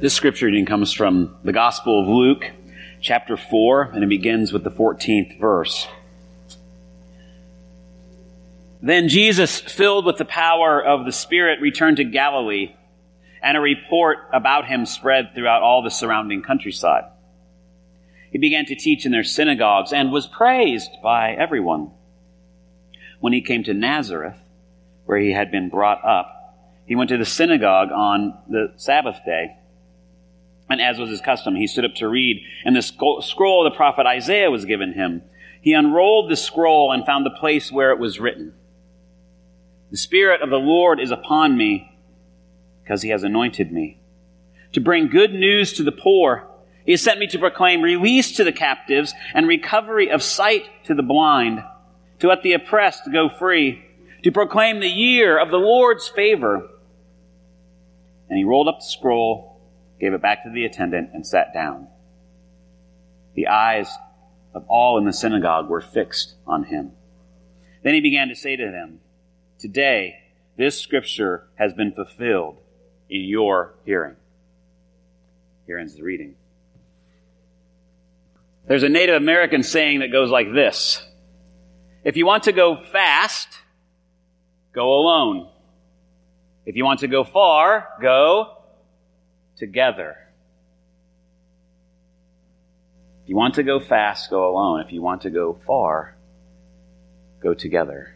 [0.00, 2.52] This scripture reading comes from the Gospel of Luke,
[3.00, 5.88] chapter 4, and it begins with the 14th verse.
[8.80, 12.76] Then Jesus, filled with the power of the Spirit, returned to Galilee,
[13.42, 17.10] and a report about him spread throughout all the surrounding countryside.
[18.30, 21.90] He began to teach in their synagogues and was praised by everyone.
[23.18, 24.38] When he came to Nazareth,
[25.06, 26.54] where he had been brought up,
[26.86, 29.56] he went to the synagogue on the Sabbath day
[30.68, 33.76] and as was his custom, he stood up to read, and the scroll of the
[33.76, 35.22] prophet Isaiah was given him.
[35.60, 38.54] He unrolled the scroll and found the place where it was written.
[39.90, 41.96] The Spirit of the Lord is upon me,
[42.82, 43.98] because he has anointed me.
[44.72, 46.46] To bring good news to the poor,
[46.84, 50.94] he has sent me to proclaim release to the captives and recovery of sight to
[50.94, 51.64] the blind,
[52.18, 53.82] to let the oppressed go free,
[54.24, 56.68] to proclaim the year of the Lord's favor.
[58.28, 59.47] And he rolled up the scroll
[60.00, 61.88] gave it back to the attendant, and sat down.
[63.34, 63.90] The eyes
[64.54, 66.92] of all in the synagogue were fixed on him.
[67.82, 69.00] Then he began to say to them,
[69.58, 70.16] Today,
[70.56, 72.58] this scripture has been fulfilled
[73.08, 74.16] in your hearing.
[75.66, 76.34] Here ends the reading.
[78.66, 81.02] There's a Native American saying that goes like this
[82.04, 83.48] If you want to go fast,
[84.74, 85.48] go alone.
[86.66, 88.57] If you want to go far, go
[89.58, 90.16] together.
[93.22, 94.80] If you want to go fast, go alone.
[94.80, 96.16] If you want to go far,
[97.42, 98.14] go together.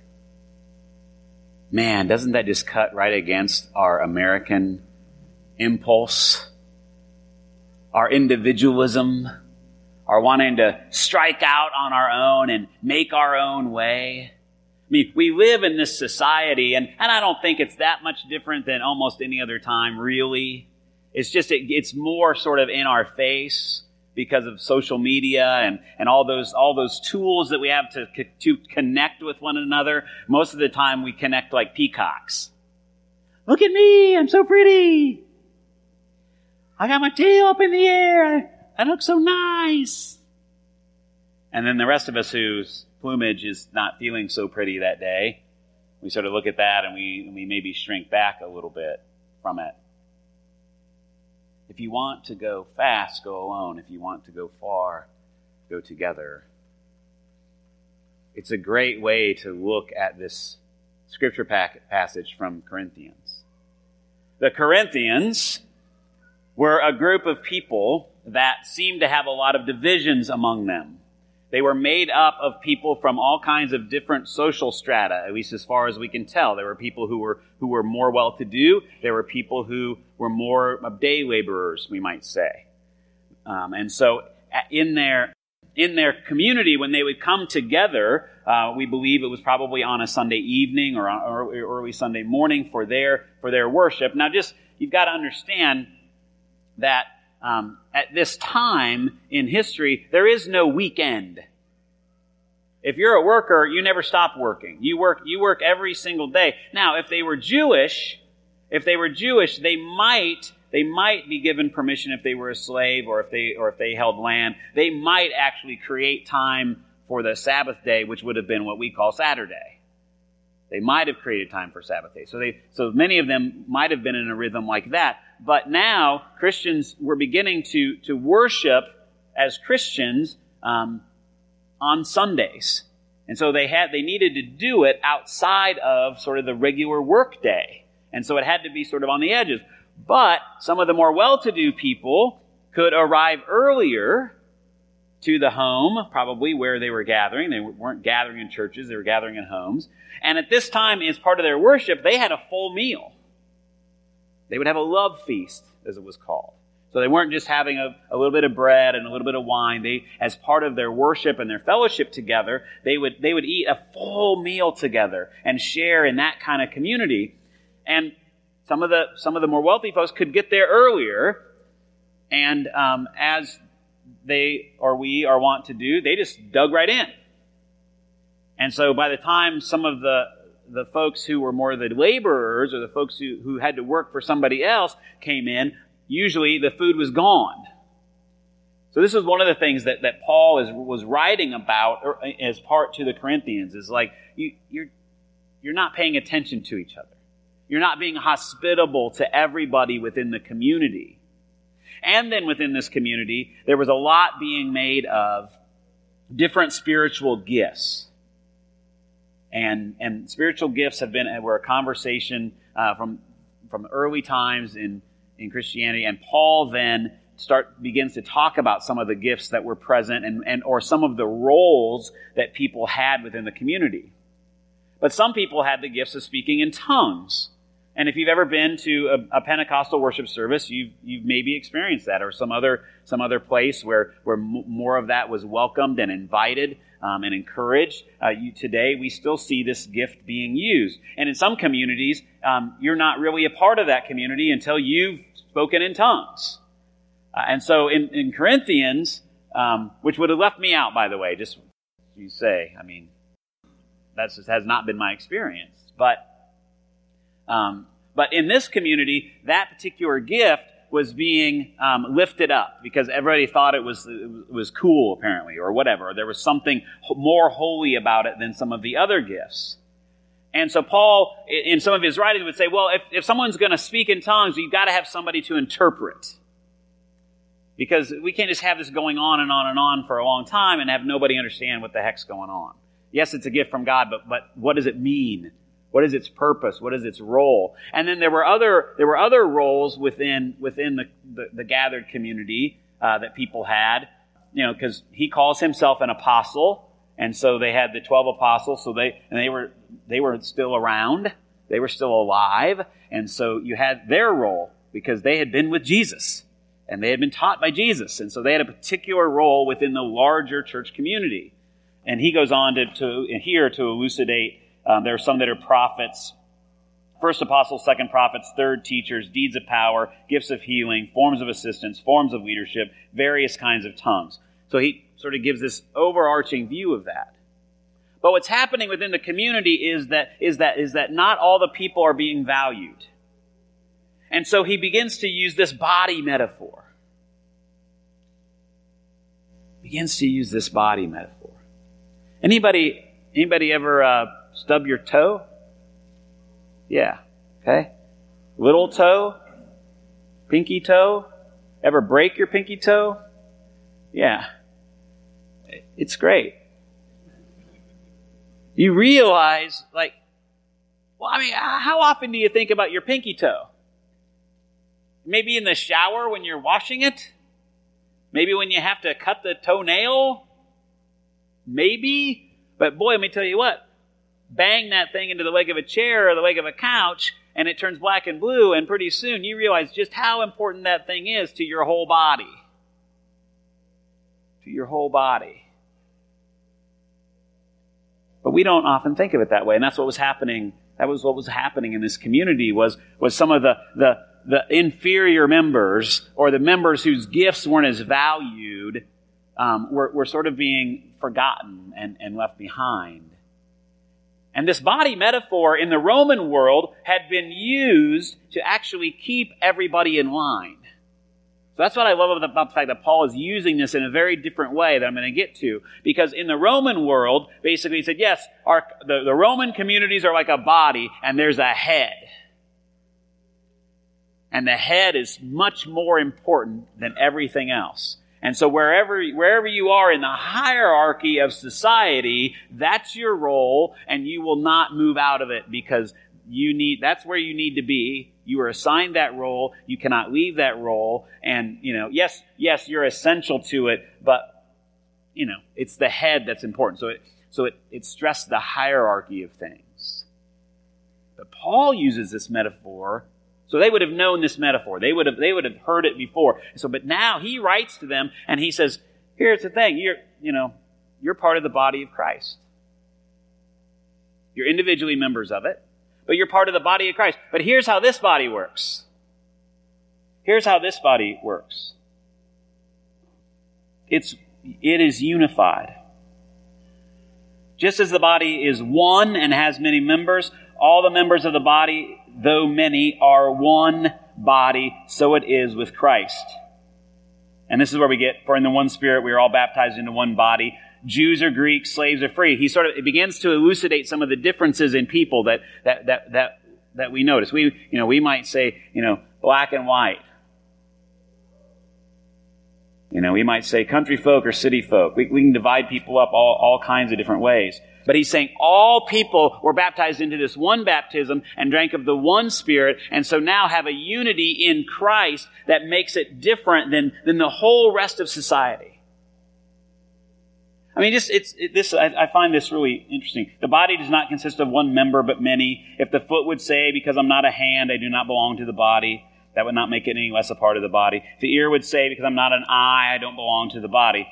[1.70, 4.82] Man, doesn't that just cut right against our American
[5.58, 6.50] impulse?
[7.92, 9.28] Our individualism?
[10.06, 14.32] Our wanting to strike out on our own and make our own way?
[14.34, 18.18] I mean, we live in this society, and, and I don't think it's that much
[18.28, 20.68] different than almost any other time, really.
[21.14, 23.82] It's just, it, it's more sort of in our face
[24.14, 28.06] because of social media and, and all those, all those tools that we have to,
[28.40, 30.04] to connect with one another.
[30.28, 32.50] Most of the time we connect like peacocks.
[33.46, 35.24] Look at me, I'm so pretty.
[36.78, 38.50] I got my tail up in the air.
[38.76, 40.18] I look so nice.
[41.52, 45.42] And then the rest of us whose plumage is not feeling so pretty that day,
[46.00, 49.00] we sort of look at that and we, we maybe shrink back a little bit
[49.42, 49.74] from it.
[51.72, 53.78] If you want to go fast, go alone.
[53.78, 55.06] If you want to go far,
[55.70, 56.44] go together.
[58.34, 60.58] It's a great way to look at this
[61.08, 63.44] scripture passage from Corinthians.
[64.38, 65.60] The Corinthians
[66.56, 70.98] were a group of people that seemed to have a lot of divisions among them.
[71.52, 75.52] They were made up of people from all kinds of different social strata, at least
[75.52, 76.56] as far as we can tell.
[76.56, 78.80] There were people who were, who were more well to do.
[79.02, 82.66] There were people who were more day laborers, we might say.
[83.44, 84.22] Um, and so
[84.70, 85.34] in their,
[85.76, 90.00] in their community, when they would come together, uh, we believe it was probably on
[90.00, 94.14] a Sunday evening or, or early Sunday morning for their, for their worship.
[94.14, 95.86] Now just, you've got to understand
[96.78, 97.04] that
[97.42, 101.40] um, at this time in history, there is no weekend.
[102.82, 104.78] If you're a worker, you never stop working.
[104.80, 106.56] You work, you work every single day.
[106.72, 108.20] Now, if they were Jewish,
[108.70, 112.56] if they were Jewish, they might, they might be given permission if they were a
[112.56, 114.56] slave or if they, or if they held land.
[114.74, 118.90] They might actually create time for the Sabbath day, which would have been what we
[118.90, 119.78] call Saturday.
[120.72, 122.24] They might have created time for Sabbath day.
[122.24, 125.18] So they, so many of them might have been in a rhythm like that.
[125.38, 128.84] But now Christians were beginning to, to worship
[129.36, 131.02] as Christians um,
[131.78, 132.84] on Sundays.
[133.28, 137.02] And so they had, they needed to do it outside of sort of the regular
[137.02, 137.84] work day.
[138.10, 139.60] And so it had to be sort of on the edges.
[140.06, 144.34] But some of the more well-to-do people could arrive earlier
[145.22, 147.50] to the home, probably where they were gathering.
[147.50, 149.88] They weren't gathering in churches, they were gathering in homes.
[150.22, 153.12] And at this time, as part of their worship, they had a full meal.
[154.48, 156.54] They would have a love feast, as it was called.
[156.92, 159.34] So they weren't just having a, a, little bit of bread and a little bit
[159.34, 159.82] of wine.
[159.82, 163.66] They, as part of their worship and their fellowship together, they would, they would eat
[163.66, 167.38] a full meal together and share in that kind of community.
[167.86, 168.12] And
[168.68, 171.40] some of the, some of the more wealthy folks could get there earlier.
[172.30, 173.58] And um, as
[174.24, 177.06] they or we are want to do, they just dug right in.
[178.58, 180.24] And so by the time some of the
[180.70, 184.10] the folks who were more the laborers or the folks who, who had to work
[184.12, 185.72] for somebody else came in,
[186.08, 187.64] usually the food was gone.
[188.92, 192.60] So this is one of the things that, that Paul is, was writing about as
[192.60, 194.88] part to the Corinthians is like you, you're
[195.62, 197.16] you're not paying attention to each other.
[197.68, 201.20] You're not being hospitable to everybody within the community.
[202.02, 205.50] And then within this community, there was a lot being made of
[206.34, 208.06] different spiritual gifts.
[209.52, 213.18] And, and spiritual gifts have been, were a conversation uh, from,
[213.70, 215.02] from early times in,
[215.38, 216.04] in Christianity.
[216.04, 220.24] And Paul then start begins to talk about some of the gifts that were present
[220.24, 224.12] and, and or some of the roles that people had within the community.
[225.00, 227.50] But some people had the gifts of speaking in tongues.
[227.94, 232.06] And if you've ever been to a, a, Pentecostal worship service, you've, you've maybe experienced
[232.06, 235.98] that, or some other some other place where where m- more of that was welcomed
[235.98, 238.02] and invited um, and encouraged.
[238.22, 242.76] Uh, you, today, we still see this gift being used, and in some communities, um,
[242.80, 246.58] you're not really a part of that community until you've spoken in tongues.
[247.34, 249.20] Uh, and so, in, in Corinthians,
[249.54, 251.58] um, which would have left me out, by the way, just
[252.16, 253.08] you say, I mean,
[254.16, 256.31] that has not been my experience, but
[257.48, 263.46] um, but in this community, that particular gift was being um, lifted up because everybody
[263.46, 266.12] thought it was it was cool, apparently, or whatever.
[266.14, 269.78] There was something more holy about it than some of the other gifts.
[270.54, 273.70] And so Paul, in some of his writings, would say, well, if, if someone's going
[273.70, 276.36] to speak in tongues, you've got to have somebody to interpret.
[277.78, 280.44] Because we can't just have this going on and on and on for a long
[280.44, 282.74] time and have nobody understand what the heck's going on.
[283.12, 285.52] Yes, it's a gift from God, but, but what does it mean?
[285.92, 286.80] What is its purpose?
[286.80, 287.76] What is its role?
[287.92, 291.04] And then there were other there were other roles within within the
[291.34, 294.08] the, the gathered community uh, that people had.
[294.54, 298.82] You know, because he calls himself an apostle, and so they had the twelve apostles.
[298.84, 299.70] So they and they were
[300.08, 301.32] they were still around.
[301.68, 305.84] They were still alive, and so you had their role because they had been with
[305.84, 306.44] Jesus
[306.88, 309.94] and they had been taught by Jesus, and so they had a particular role within
[309.94, 311.54] the larger church community.
[312.04, 315.56] And he goes on to, to here to elucidate um, there are some that are
[315.56, 316.32] prophets,
[317.20, 322.00] first apostles, second prophets, third teachers, deeds of power, gifts of healing, forms of assistance,
[322.00, 324.38] forms of leadership, various kinds of tongues.
[324.70, 327.34] So he sort of gives this overarching view of that.
[328.20, 331.68] But what's happening within the community is that, is that, is that not all the
[331.68, 333.06] people are being valued.
[334.30, 336.84] And so he begins to use this body metaphor.
[339.82, 341.52] Begins to use this body metaphor.
[342.42, 345.42] Anybody, anybody ever uh, Stub your toe?
[346.88, 347.18] Yeah.
[347.62, 347.92] Okay.
[348.58, 349.36] Little toe?
[350.48, 351.26] Pinky toe?
[351.82, 353.18] Ever break your pinky toe?
[354.12, 354.46] Yeah.
[355.96, 356.54] It's great.
[358.74, 360.14] You realize, like,
[361.18, 363.68] well, I mean, uh, how often do you think about your pinky toe?
[365.24, 367.32] Maybe in the shower when you're washing it?
[368.32, 370.46] Maybe when you have to cut the toenail?
[371.66, 372.56] Maybe.
[372.78, 373.86] But boy, let me tell you what,
[374.54, 377.32] bang that thing into the leg of a chair or the leg of a couch
[377.54, 381.06] and it turns black and blue, and pretty soon you realize just how important that
[381.06, 382.48] thing is to your whole body.
[384.64, 385.62] To your whole body.
[388.42, 390.72] But we don't often think of it that way, and that's what was happening.
[390.98, 394.14] That was what was happening in this community was, was some of the, the,
[394.46, 399.06] the inferior members or the members whose gifts weren't as valued
[399.58, 403.31] um, were, were sort of being forgotten and, and left behind.
[404.54, 410.18] And this body metaphor in the Roman world had been used to actually keep everybody
[410.18, 410.76] in line.
[411.76, 414.10] So that's what I love about the fact that Paul is using this in a
[414.10, 415.80] very different way that I'm going to get to.
[416.04, 420.34] Because in the Roman world, basically he said, yes, our, the, the Roman communities are
[420.34, 422.12] like a body and there's a head.
[424.50, 428.18] And the head is much more important than everything else.
[428.42, 434.26] And so wherever, wherever you are in the hierarchy of society, that's your role and
[434.26, 436.12] you will not move out of it because
[436.48, 438.32] you need, that's where you need to be.
[438.44, 439.74] You are assigned that role.
[439.86, 441.28] You cannot leave that role.
[441.42, 444.64] And, you know, yes, yes, you're essential to it, but,
[445.34, 446.98] you know, it's the head that's important.
[446.98, 450.24] So it, so it, it stressed the hierarchy of things.
[451.36, 453.24] But Paul uses this metaphor
[453.68, 455.00] so they would have known this metaphor.
[455.00, 456.60] They would have, they would have heard it before.
[456.76, 458.98] So, but now he writes to them and he says,
[459.36, 459.96] here's the thing.
[459.96, 460.74] You're, you know,
[461.22, 462.56] you're part of the body of Christ.
[464.54, 465.80] You're individually members of it,
[466.26, 467.38] but you're part of the body of Christ.
[467.50, 469.04] But here's how this body works.
[470.42, 471.92] Here's how this body works.
[474.08, 474.34] It's,
[474.82, 475.94] it is unified.
[477.78, 481.60] Just as the body is one and has many members, all the members of the
[481.60, 486.44] body though many are one body, so it is with Christ.
[487.68, 489.98] And this is where we get, for in the one spirit we are all baptized
[489.98, 490.78] into one body.
[491.04, 492.56] Jews or Greeks, slaves or free.
[492.56, 496.06] He sort of, it begins to elucidate some of the differences in people that, that,
[496.06, 496.60] that, that,
[496.94, 497.52] that we notice.
[497.52, 500.20] We, you know, we might say, you know, black and white.
[503.10, 505.16] You know, we might say country folk or city folk.
[505.16, 507.80] We, we can divide people up all, all kinds of different ways.
[508.06, 512.16] But he's saying all people were baptized into this one baptism and drank of the
[512.16, 517.12] one Spirit, and so now have a unity in Christ that makes it different than,
[517.24, 518.92] than the whole rest of society.
[520.94, 521.94] I mean, just it's it, this.
[521.94, 523.50] I, I, find this really interesting.
[523.62, 525.86] The body does not consist of one member, but many.
[525.98, 528.66] If the foot would say, "Because I'm not a hand, I do not belong to
[528.66, 531.24] the body," that would not make it any less a part of the body.
[531.36, 533.88] If the ear would say, "Because I'm not an eye, I don't belong to the
[533.88, 534.28] body."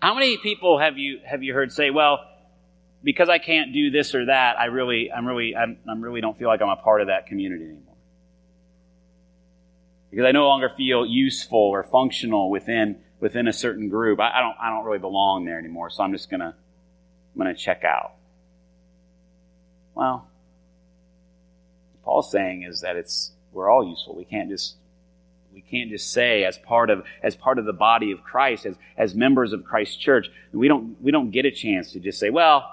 [0.00, 2.20] How many people have you have you heard say, "Well,
[3.02, 6.38] because I can't do this or that, I really, I'm really, I'm, I'm really don't
[6.38, 7.94] feel like I'm a part of that community anymore."
[10.10, 14.20] Because I no longer feel useful or functional within within a certain group.
[14.20, 17.54] I, I don't I don't really belong there anymore, so I'm just gonna I'm gonna
[17.54, 18.12] check out.
[19.94, 20.28] Well,
[22.04, 24.14] Paul's saying is that it's we're all useful.
[24.14, 24.76] We can't just
[25.52, 28.76] we can't just say as part of as part of the body of Christ, as
[28.96, 32.30] as members of Christ's church, we don't we don't get a chance to just say,
[32.30, 32.64] well,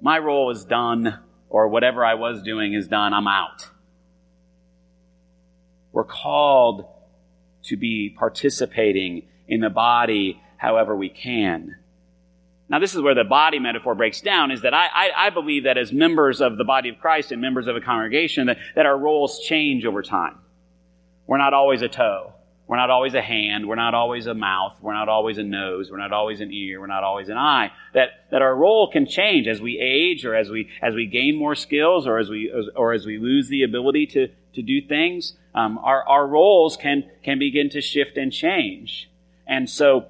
[0.00, 3.68] my role is done, or whatever I was doing is done, I'm out.
[5.92, 6.86] We're called
[7.64, 11.76] to be participating in the body however we can.
[12.68, 15.64] Now, this is where the body metaphor breaks down, is that I, I, I, believe
[15.64, 18.84] that as members of the body of Christ and members of a congregation, that, that
[18.84, 20.38] our roles change over time.
[21.26, 22.34] We're not always a toe.
[22.68, 23.66] We're not always a hand.
[23.66, 24.76] We're not always a mouth.
[24.82, 25.90] We're not always a nose.
[25.90, 26.78] We're not always an ear.
[26.80, 27.72] We're not always an eye.
[27.94, 31.34] That, that our role can change as we age or as we, as we gain
[31.34, 35.32] more skills or as we, or as we lose the ability to, to do things.
[35.54, 39.10] Um, our, our roles can, can begin to shift and change.
[39.46, 40.08] And so,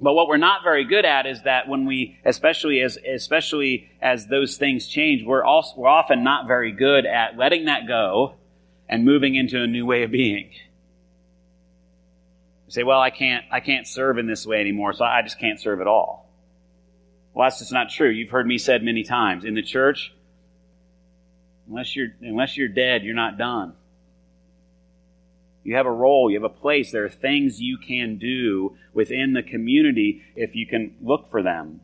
[0.00, 4.28] but what we're not very good at is that when we, especially as, especially as
[4.28, 8.36] those things change, we're also, we're often not very good at letting that go
[8.88, 10.50] and moving into a new way of being.
[12.74, 15.60] Say, well, I can't, I can't serve in this way anymore, so I just can't
[15.60, 16.28] serve at all.
[17.32, 18.10] Well, that's just not true.
[18.10, 19.44] You've heard me said many times.
[19.44, 20.12] In the church,
[21.68, 23.74] unless you're, unless you're dead, you're not done.
[25.62, 26.90] You have a role, you have a place.
[26.90, 31.80] There are things you can do within the community if you can look for them.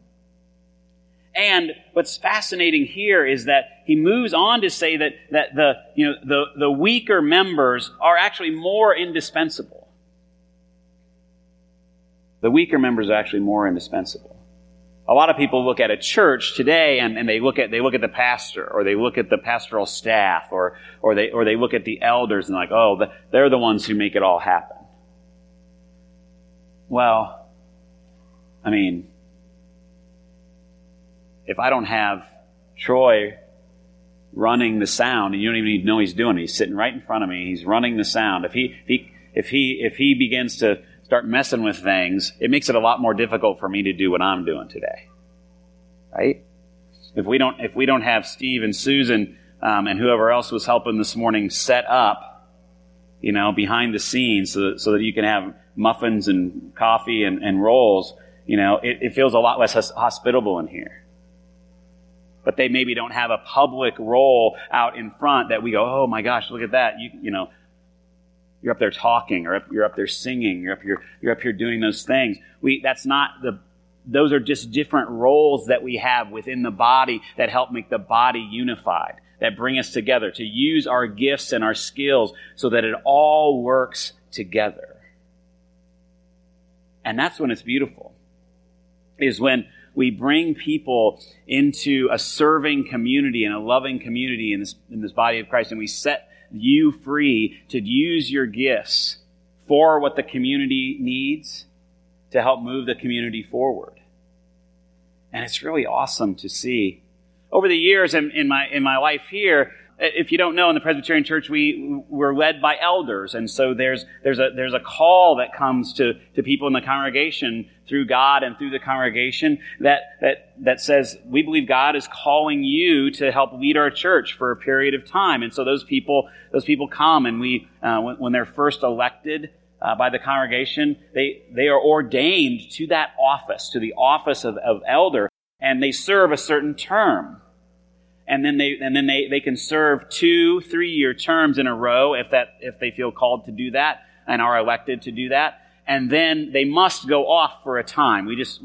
[1.37, 6.06] And what's fascinating here is that he moves on to say that, that the, you
[6.09, 9.79] know, the, the weaker members are actually more indispensable
[12.40, 14.37] the weaker members are actually more indispensable.
[15.09, 17.80] A lot of people look at a church today and, and they look at they
[17.80, 21.44] look at the pastor or they look at the pastoral staff or or they or
[21.44, 24.23] they look at the elders and like, oh, the, they're the ones who make it
[24.23, 24.76] all happen.
[26.88, 27.49] Well,
[28.64, 29.09] I mean,
[31.47, 32.25] if I don't have
[32.76, 33.37] Troy
[34.32, 37.00] running the sound, and you don't even know he's doing it, he's sitting right in
[37.00, 38.44] front of me, he's running the sound.
[38.44, 42.52] If he if he if he if he begins to start messing with things, it
[42.52, 45.09] makes it a lot more difficult for me to do what I'm doing today.
[46.17, 46.45] Right?
[47.17, 50.64] If we don't, if we don't have Steve and Susan um, and whoever else was
[50.64, 52.49] helping this morning set up,
[53.21, 57.25] you know, behind the scenes so that, so that you can have muffins and coffee
[57.25, 58.14] and, and rolls,
[58.47, 61.02] you know, it, it feels a lot less hospitable in here
[62.43, 66.07] but they maybe don't have a public role out in front that we go, oh
[66.07, 66.95] my gosh, look at that.
[66.99, 67.50] You, you know,
[68.62, 71.52] you're up there talking, or you're up there singing, you're up here, you're up here
[71.52, 72.37] doing those things.
[72.61, 73.59] We, that's not the,
[74.07, 77.99] those are just different roles that we have within the body that help make the
[77.99, 82.85] body unified, that bring us together, to use our gifts and our skills so that
[82.85, 84.97] it all works together.
[87.05, 88.14] And that's when it's beautiful,
[89.19, 94.75] is when we bring people into a serving community and a loving community in this,
[94.90, 99.19] in this body of Christ, and we set you free to use your gifts
[99.66, 101.66] for what the community needs
[102.30, 104.00] to help move the community forward.
[105.33, 107.02] And it's really awesome to see.
[107.52, 110.75] Over the years in, in my, in my life here, if you don't know, in
[110.75, 114.80] the Presbyterian Church, we we're led by elders, and so there's there's a there's a
[114.80, 119.59] call that comes to to people in the congregation through God and through the congregation
[119.80, 124.37] that that that says we believe God is calling you to help lead our church
[124.38, 128.00] for a period of time, and so those people those people come, and we uh,
[128.00, 129.50] when, when, they're first elected.
[129.83, 134.59] Uh, by the congregation, they they are ordained to that office, to the office of,
[134.59, 137.40] of elder, and they serve a certain term
[138.30, 141.75] and then they and then they, they can serve two three year terms in a
[141.75, 145.30] row if that if they feel called to do that and are elected to do
[145.30, 145.60] that.
[145.84, 148.26] And then they must go off for a time.
[148.26, 148.62] We just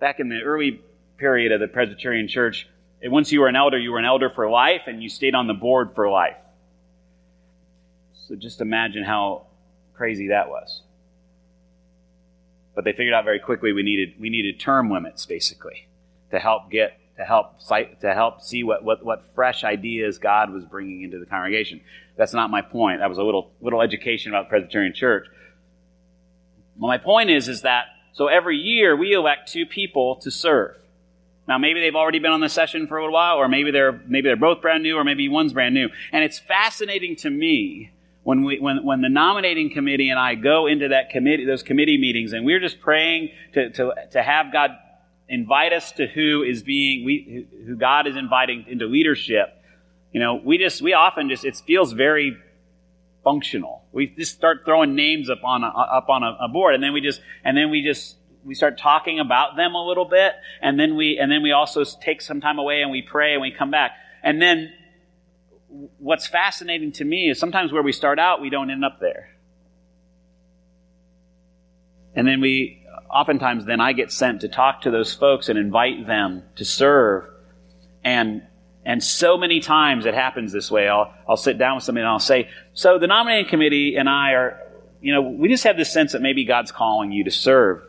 [0.00, 0.80] back in the early
[1.18, 2.66] period of the presbyterian church
[3.02, 5.34] eh, once you were an elder you were an elder for life and you stayed
[5.34, 6.38] on the board for life.
[8.14, 9.46] So just imagine how
[9.92, 10.80] crazy that was.
[12.74, 15.86] But they figured out very quickly we needed we needed term limits basically
[16.30, 20.64] to help get to help to help see what, what, what fresh ideas God was
[20.64, 21.80] bringing into the congregation.
[22.16, 23.00] That's not my point.
[23.00, 25.26] That was a little little education about the Presbyterian Church.
[26.78, 30.76] Well, my point is is that so every year we elect two people to serve.
[31.48, 33.92] Now maybe they've already been on the session for a little while, or maybe they're
[34.06, 35.88] maybe they're both brand new, or maybe one's brand new.
[36.12, 37.92] And it's fascinating to me
[38.24, 41.96] when we when when the nominating committee and I go into that committee those committee
[41.96, 44.70] meetings and we're just praying to to to have God
[45.28, 49.48] invite us to who is being we who God is inviting into leadership.
[50.12, 52.36] You know, we just we often just it feels very
[53.24, 53.84] functional.
[53.90, 56.92] We just start throwing names up on a, up on a, a board, and then
[56.92, 60.78] we just and then we just we start talking about them a little bit, and
[60.78, 63.50] then we and then we also take some time away and we pray and we
[63.50, 63.92] come back,
[64.22, 64.72] and then
[65.98, 69.30] what's fascinating to me is sometimes where we start out we don't end up there,
[72.14, 76.06] and then we oftentimes then I get sent to talk to those folks and invite
[76.06, 77.24] them to serve.
[78.04, 78.42] And,
[78.84, 80.88] and so many times it happens this way.
[80.88, 84.32] I'll, I'll sit down with somebody and I'll say, so the nominating committee and I
[84.32, 84.60] are,
[85.00, 87.82] you know, we just have this sense that maybe God's calling you to serve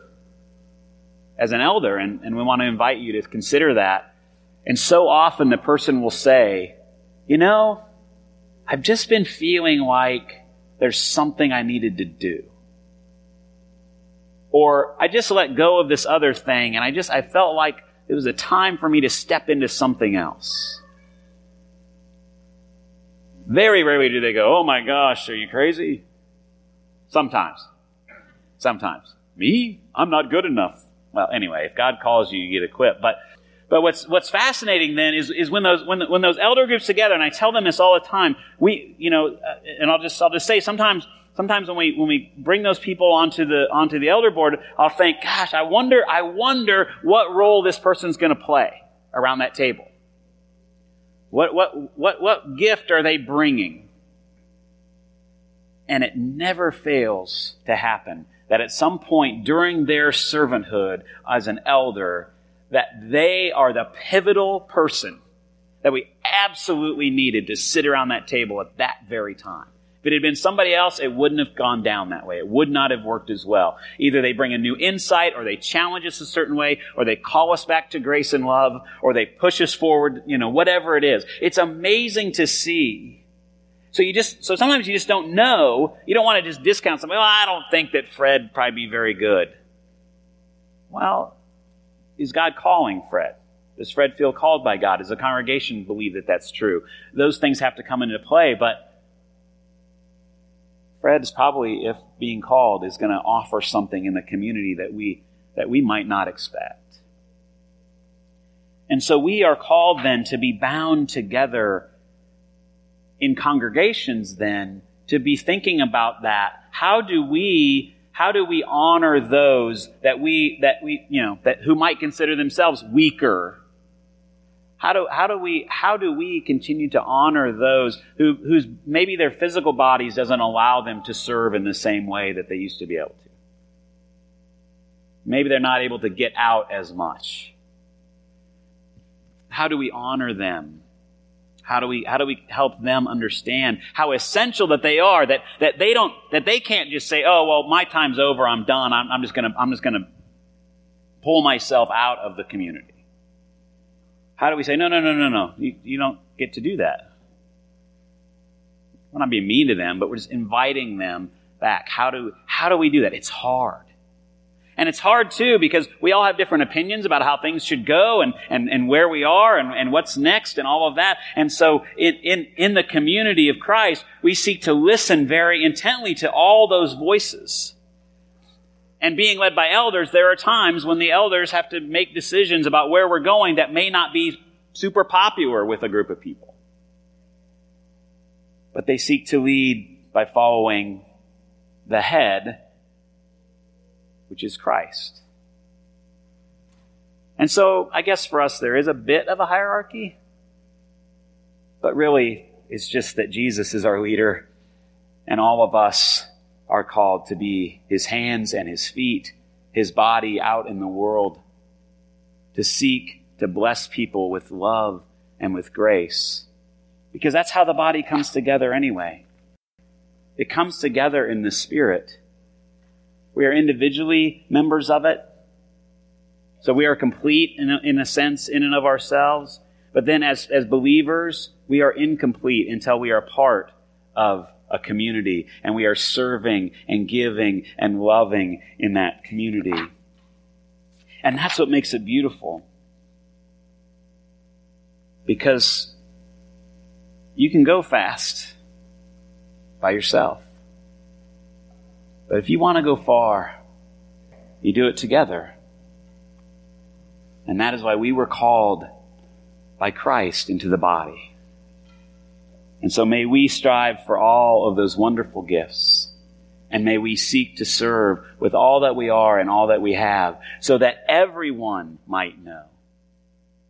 [1.38, 4.14] as an elder and, and we want to invite you to consider that.
[4.66, 6.76] And so often the person will say,
[7.26, 7.84] you know,
[8.66, 10.42] I've just been feeling like
[10.78, 12.44] there's something I needed to do.
[14.50, 17.76] Or I just let go of this other thing and I just, I felt like
[18.08, 20.80] it was a time for me to step into something else.
[23.46, 26.04] Very rarely do they go, oh my gosh, are you crazy?
[27.08, 27.66] Sometimes.
[28.58, 29.14] Sometimes.
[29.36, 29.80] Me?
[29.94, 30.82] I'm not good enough.
[31.12, 33.00] Well, anyway, if God calls you, you get equipped.
[33.00, 33.16] But,
[33.68, 37.14] but what's, what's fascinating then is, is when those, when, when those elder groups together,
[37.14, 40.20] and I tell them this all the time, we, you know, uh, and I'll just,
[40.20, 41.06] I'll just say sometimes
[41.38, 44.88] sometimes when we when we bring those people onto the onto the elder board, I'll
[44.88, 48.82] think, gosh, I wonder, I wonder what role this person's going to play
[49.14, 49.86] around that table.
[51.30, 53.88] What what what what gift are they bringing?
[55.88, 61.60] And it never fails to happen that at some point during their servanthood as an
[61.64, 62.32] elder,
[62.72, 65.20] that they are the pivotal person
[65.82, 69.68] that we absolutely needed to sit around that table at that very time.
[70.00, 72.38] If it had been somebody else, it wouldn't have gone down that way.
[72.38, 73.78] It would not have worked as well.
[73.98, 77.16] Either they bring a new insight, or they challenge us a certain way, or they
[77.16, 80.96] call us back to grace and love, or they push us forward, you know, whatever
[80.96, 81.24] it is.
[81.40, 83.24] It's amazing to see.
[83.90, 85.96] So you just, so sometimes you just don't know.
[86.06, 87.18] You don't want to just discount somebody.
[87.18, 89.52] Well, I don't think that Fred probably be very good.
[90.90, 91.36] Well,
[92.18, 93.34] is God calling Fred?
[93.76, 94.98] Does Fred feel called by God?
[94.98, 96.84] Does the congregation believe that that's true?
[97.14, 98.87] Those things have to come into play, but
[101.00, 105.22] Fred's probably, if being called, is going to offer something in the community that we,
[105.56, 106.98] that we might not expect.
[108.90, 111.88] And so we are called then to be bound together
[113.20, 116.52] in congregations then to be thinking about that.
[116.70, 121.62] How do we how do we honor those that we that we you know that
[121.62, 123.60] who might consider themselves weaker
[124.78, 129.16] how do, how do we, how do we continue to honor those who, whose maybe
[129.16, 132.78] their physical bodies doesn't allow them to serve in the same way that they used
[132.78, 133.28] to be able to?
[135.26, 137.52] Maybe they're not able to get out as much.
[139.48, 140.82] How do we honor them?
[141.62, 145.40] How do we, how do we help them understand how essential that they are, that,
[145.58, 148.92] that they don't, that they can't just say, oh, well, my time's over, I'm done,
[148.92, 150.08] I'm, I'm just gonna, I'm just gonna
[151.22, 152.97] pull myself out of the community.
[154.38, 156.76] How do we say, no, no, no, no, no, you, you don't get to do
[156.76, 157.10] that?
[159.10, 161.88] We're not being mean to them, but we're just inviting them back.
[161.88, 163.14] How do, how do we do that?
[163.14, 163.82] It's hard.
[164.76, 168.22] And it's hard too because we all have different opinions about how things should go
[168.22, 171.18] and, and, and where we are and, and what's next and all of that.
[171.34, 176.14] And so in, in, in the community of Christ, we seek to listen very intently
[176.14, 177.74] to all those voices
[179.00, 182.66] and being led by elders, there are times when the elders have to make decisions
[182.66, 184.38] about where we're going that may not be
[184.72, 186.54] super popular with a group of people.
[188.74, 191.04] But they seek to lead by following
[191.86, 192.60] the head,
[194.28, 195.20] which is Christ.
[197.38, 200.18] And so I guess for us there is a bit of a hierarchy,
[201.80, 204.48] but really it's just that Jesus is our leader
[205.26, 206.26] and all of us
[206.68, 209.32] are called to be his hands and his feet,
[209.72, 211.40] his body out in the world,
[212.54, 215.02] to seek to bless people with love
[215.40, 216.46] and with grace.
[217.12, 219.24] Because that's how the body comes together anyway.
[220.36, 222.18] It comes together in the Spirit.
[223.34, 225.24] We are individually members of it.
[226.60, 229.60] So we are complete in a, in a sense in and of ourselves.
[229.92, 233.72] But then as, as believers, we are incomplete until we are part
[234.14, 239.74] of a community and we are serving and giving and loving in that community.
[241.22, 242.64] And that's what makes it beautiful.
[245.26, 245.94] Because
[247.34, 248.54] you can go fast
[249.80, 250.42] by yourself.
[252.28, 253.54] But if you want to go far,
[254.60, 255.54] you do it together.
[257.46, 258.84] And that is why we were called
[259.78, 261.36] by Christ into the body.
[262.80, 266.12] And so may we strive for all of those wonderful gifts.
[266.70, 269.94] And may we seek to serve with all that we are and all that we
[269.94, 272.64] have so that everyone might know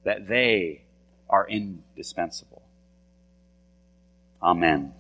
[0.05, 0.83] that they
[1.31, 2.63] are indispensable.
[4.43, 4.93] Amen.